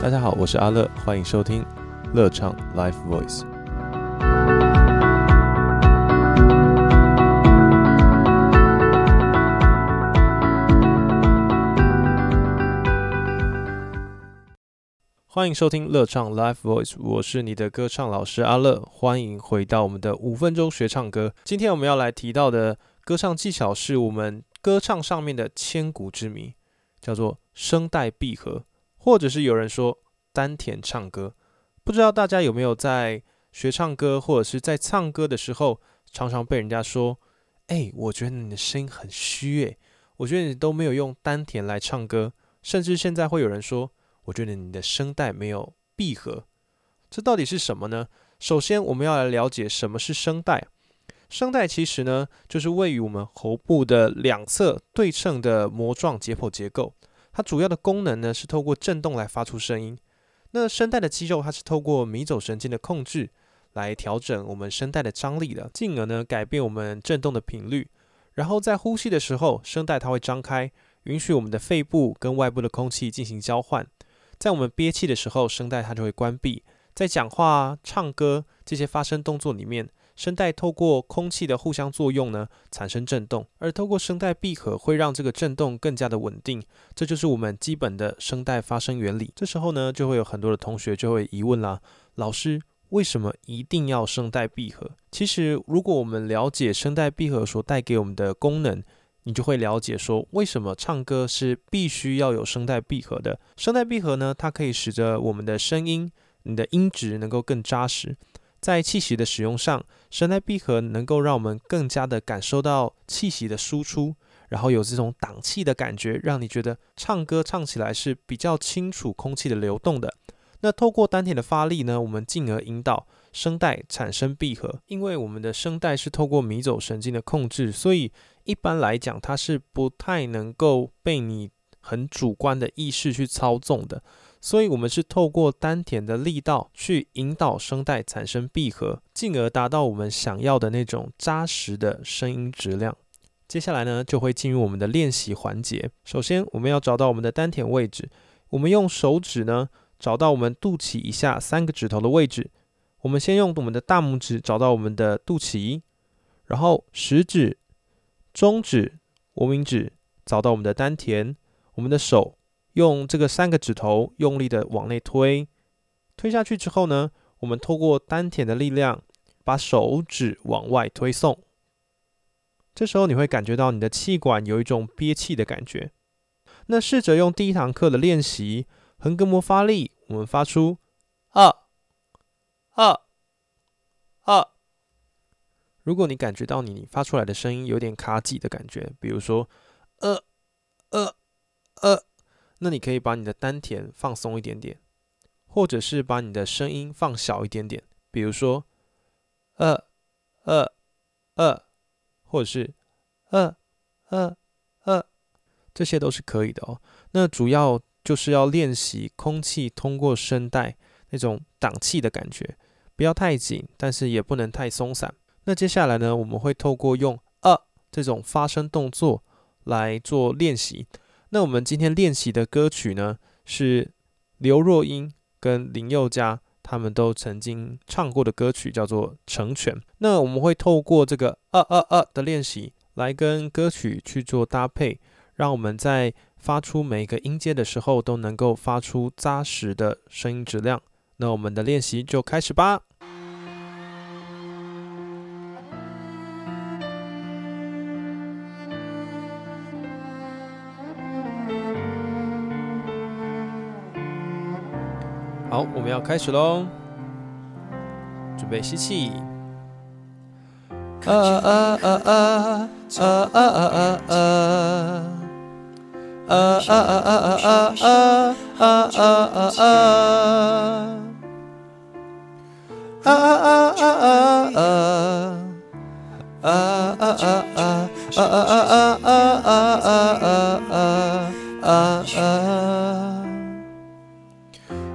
[0.00, 1.66] 大家好，我是阿乐，欢迎收听
[2.14, 3.44] 乐唱 Live Voice。
[15.26, 21.34] 欢迎收听乐唱 Live Voice，我是你的歌唱老师阿乐，欢迎回到我们的五分钟学唱歌。
[21.42, 26.54] 今天我们要来提到的歌唱技巧是我们歌唱上面的千古之谜，
[27.00, 28.62] 叫做声带闭合，
[28.98, 29.98] 或者是有人说
[30.32, 31.34] 丹田唱歌。
[31.82, 35.80] 不知道大家有没有在学唱歌或者是在唱歌的时候，
[36.12, 37.18] 常常被人家说
[37.68, 39.78] ：“哎，我觉得你的声音很虚，诶，
[40.18, 43.92] 我觉得你都没有用丹田来唱歌。”甚至现在会有人说。
[44.28, 46.44] 我觉得你的声带没有闭合，
[47.08, 48.08] 这到底是什么呢？
[48.38, 50.66] 首先，我们要来了解什么是声带。
[51.30, 56.92] 声带其实呢，就是位于我们喉部的两侧对称的膜状解剖结构。
[57.38, 59.96] 它主要的功能呢，是透过振动来发出声音。
[60.50, 63.30] 那声带的肌肉，它是透过迷走神经的控制
[63.74, 67.86] 来调整我们声带的张力的，进而呢改变我们振动的频率。
[68.34, 70.68] 然后在呼吸的时候，声带它会张开，
[71.04, 73.86] 允许我们的肺部跟外部的空气进行交换。
[74.36, 76.64] 在我们憋气的时候，声带它就会关闭。
[76.92, 86.60] 在讲话、唱歌这些发声动作里面，声带透过空气的互相作用呢，产生震动，而透过声带闭合，会让这个震动更加的稳定。
[86.92, 89.32] 这就是我们基本的声带发声原理。
[89.36, 91.80] 这时候呢，就会有很多的同学就会疑问啦：
[92.16, 94.90] 老师，为什么一定要声带闭合？
[95.12, 98.82] 其实，如果我们了解声带闭合所带给我们的功能，
[99.22, 103.38] 你就会了解说，为什么唱歌是必须要有声带闭合的。
[103.56, 106.10] 声带闭合呢，它可以使得我们的声音、
[106.42, 108.16] 你的音质能够更扎实。
[108.60, 114.14] 在气息的使用上，声带闭合能够让我们更加的感受到气息的输出，
[114.48, 120.12] 然后有这种挡气的感觉，让你觉得唱歌唱起来是比较清楚空气的流动的。
[120.60, 124.80] 那透过丹田的发力呢，我们进而引导声带产生闭合。
[124.86, 128.12] 因为我们的声带是透过迷走神经的控制，所以。
[128.44, 134.02] 一般来讲，它是不太能够被你很主观的意识去操纵的，
[134.40, 142.96] 所以我们是透过丹田的力道去引导声带产生闭合，进而达到我们想要的那种扎实的声音质量。
[143.46, 145.90] 接下来呢，就会进入我们的练习环节。
[146.04, 148.08] 首先，我们要找到我们的丹田位置，
[148.50, 149.68] 我们用手指呢
[149.98, 152.50] 找到我们肚脐以下三个指头的位置。
[153.00, 155.82] 我们先用我们的大拇指找到我们的肚脐，
[156.46, 157.58] 然后食指。
[158.34, 159.00] 中指、
[159.34, 159.92] 无名指
[160.24, 161.34] 找到我们的丹田，
[161.74, 162.37] 我们的手
[162.78, 165.48] 用这个三个指头用力的往内推，
[166.16, 169.02] 推下去之后呢，我们透过丹田的力量
[169.42, 171.42] 把手指往外推送。
[172.76, 175.90] 这时候你会感觉到你的气管有一种憋气的感觉。
[176.66, 180.78] 那试着用第一堂课的练习横膈膜发力，我们发出
[181.30, 181.52] 二
[182.74, 183.00] 二
[184.22, 184.48] 二。
[185.82, 189.50] 如果你感觉到你发出来的声音有点卡挤的感觉，比如说
[189.96, 190.22] 呃
[190.90, 191.16] 呃
[191.80, 192.04] 呃，
[192.58, 194.78] 那你可以把你的丹田放松一点点，
[195.46, 198.64] 或者是把你的声音放小一点点，比如说
[199.56, 199.84] 呃
[200.44, 200.72] 呃
[201.34, 201.62] 呃，
[202.24, 202.74] 或者是
[203.30, 203.56] 呃
[204.08, 204.36] 呃
[204.84, 205.04] 呃，
[205.72, 206.80] 这些都是可以的哦。
[207.12, 210.76] 那主要就是要练习空气通过声带
[211.10, 212.56] 那种挡气的感觉，
[212.96, 215.14] 不要太紧，但是也不能太松散。
[215.44, 219.22] 那接下来呢，我们会透过用呃这种发声动作
[219.64, 220.86] 来做练习。
[221.30, 223.90] 那我们今天练习的歌曲呢，是
[224.38, 229.74] 刘若英跟林宥嘉他们都曾经唱过的歌曲，叫做《成全》。
[229.98, 234.98] 那我们会透过这个呃呃呃的练习，来跟歌曲去做搭配，
[235.34, 240.80] 让我们在发出每一个音阶的时候，都能够发出扎实的声音质量。
[241.16, 242.82] 那我们的练习就开始吧。
[255.50, 256.66] 好，我们要开始喽！
[258.36, 259.12] 准备吸气。
[261.06, 262.68] 啊啊啊啊
[262.98, 263.02] 啊
[263.32, 264.12] 啊啊啊啊
[266.28, 266.28] 啊！
[266.28, 266.36] 啊
[266.68, 267.88] 啊啊啊啊
[268.58, 269.00] 啊啊啊
[269.32, 269.64] 啊啊！
[273.04, 274.12] 啊啊啊啊
[274.52, 274.60] 啊
[276.42, 276.42] 啊！
[276.42, 277.24] 啊啊啊
[277.56, 278.76] 啊啊啊啊
[279.44, 279.50] 啊
[279.80, 279.90] 啊
[280.20, 280.30] 啊
[280.68, 280.76] 啊
[281.62, 281.64] 啊！
[281.64, 281.72] 啊
[282.18, 282.97] 啊！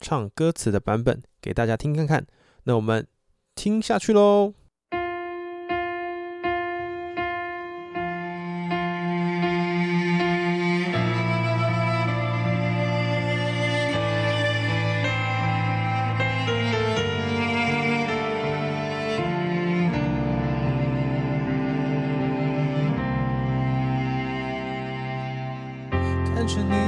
[0.00, 2.26] 唱歌词的版本给大家听看看。
[2.64, 3.06] 那我们
[3.54, 4.54] 听下去喽。
[26.34, 26.87] 看着你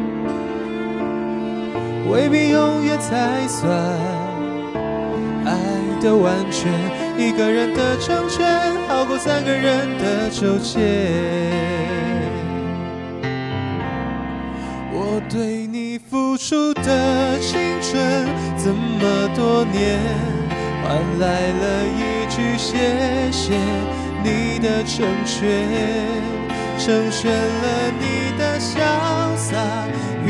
[2.11, 3.71] 未必永远才算
[5.45, 5.55] 爱
[6.01, 6.69] 的完全。
[7.17, 8.45] 一个人的成全，
[8.89, 10.79] 好过三个人的纠结。
[14.93, 18.27] 我对你付出的青春，
[18.57, 19.97] 这么多年，
[20.83, 21.25] 换来
[21.61, 23.53] 了一句谢谢。
[24.23, 25.47] 你的成全，
[26.77, 28.75] 成全了你的潇
[29.35, 29.57] 洒
[30.25, 30.29] 与，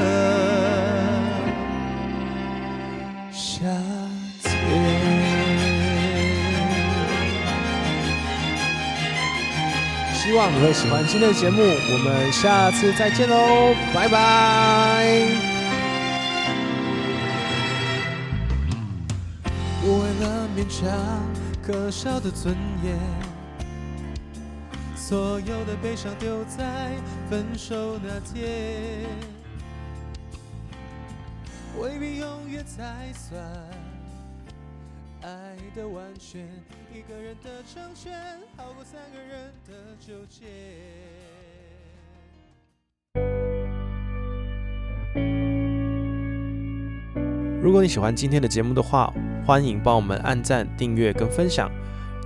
[10.23, 15.25] 希望你会喜欢今天的节目，我们下次再见喽，拜拜。
[19.83, 20.87] 我为了勉强
[21.63, 22.95] 可笑的尊严。
[24.95, 26.91] 所有的悲伤丢在
[27.27, 29.07] 分手那天，
[31.79, 33.41] 未必永远才算
[35.21, 36.41] 爱的完全。
[36.93, 40.45] 一个人的成全，好过三个人的纠结。
[47.61, 49.13] 如果你喜欢今天的节目的话，
[49.45, 51.71] 欢迎帮我们按赞、订阅跟分享。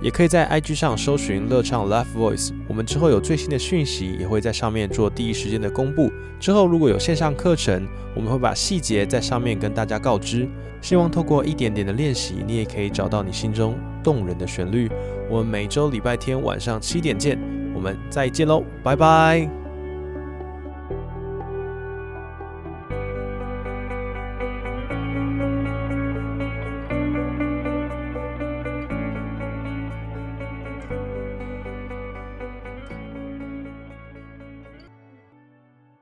[0.02, 6.12] 也可以在 IG 上搜寻乐唱 Live Voice，我们之后有最新的讯息也会在上面做第一时间的公布。
[6.38, 10.48] 之后如果有线上课程，我们会把细节在上面跟大家告知。
[10.82, 14.88] 希望透过一点点的练习，你也可以找到你心中动人的旋律。
[15.28, 17.38] 我们每周礼拜天晚上七点见，
[17.74, 19.65] 我们再见喽，拜拜。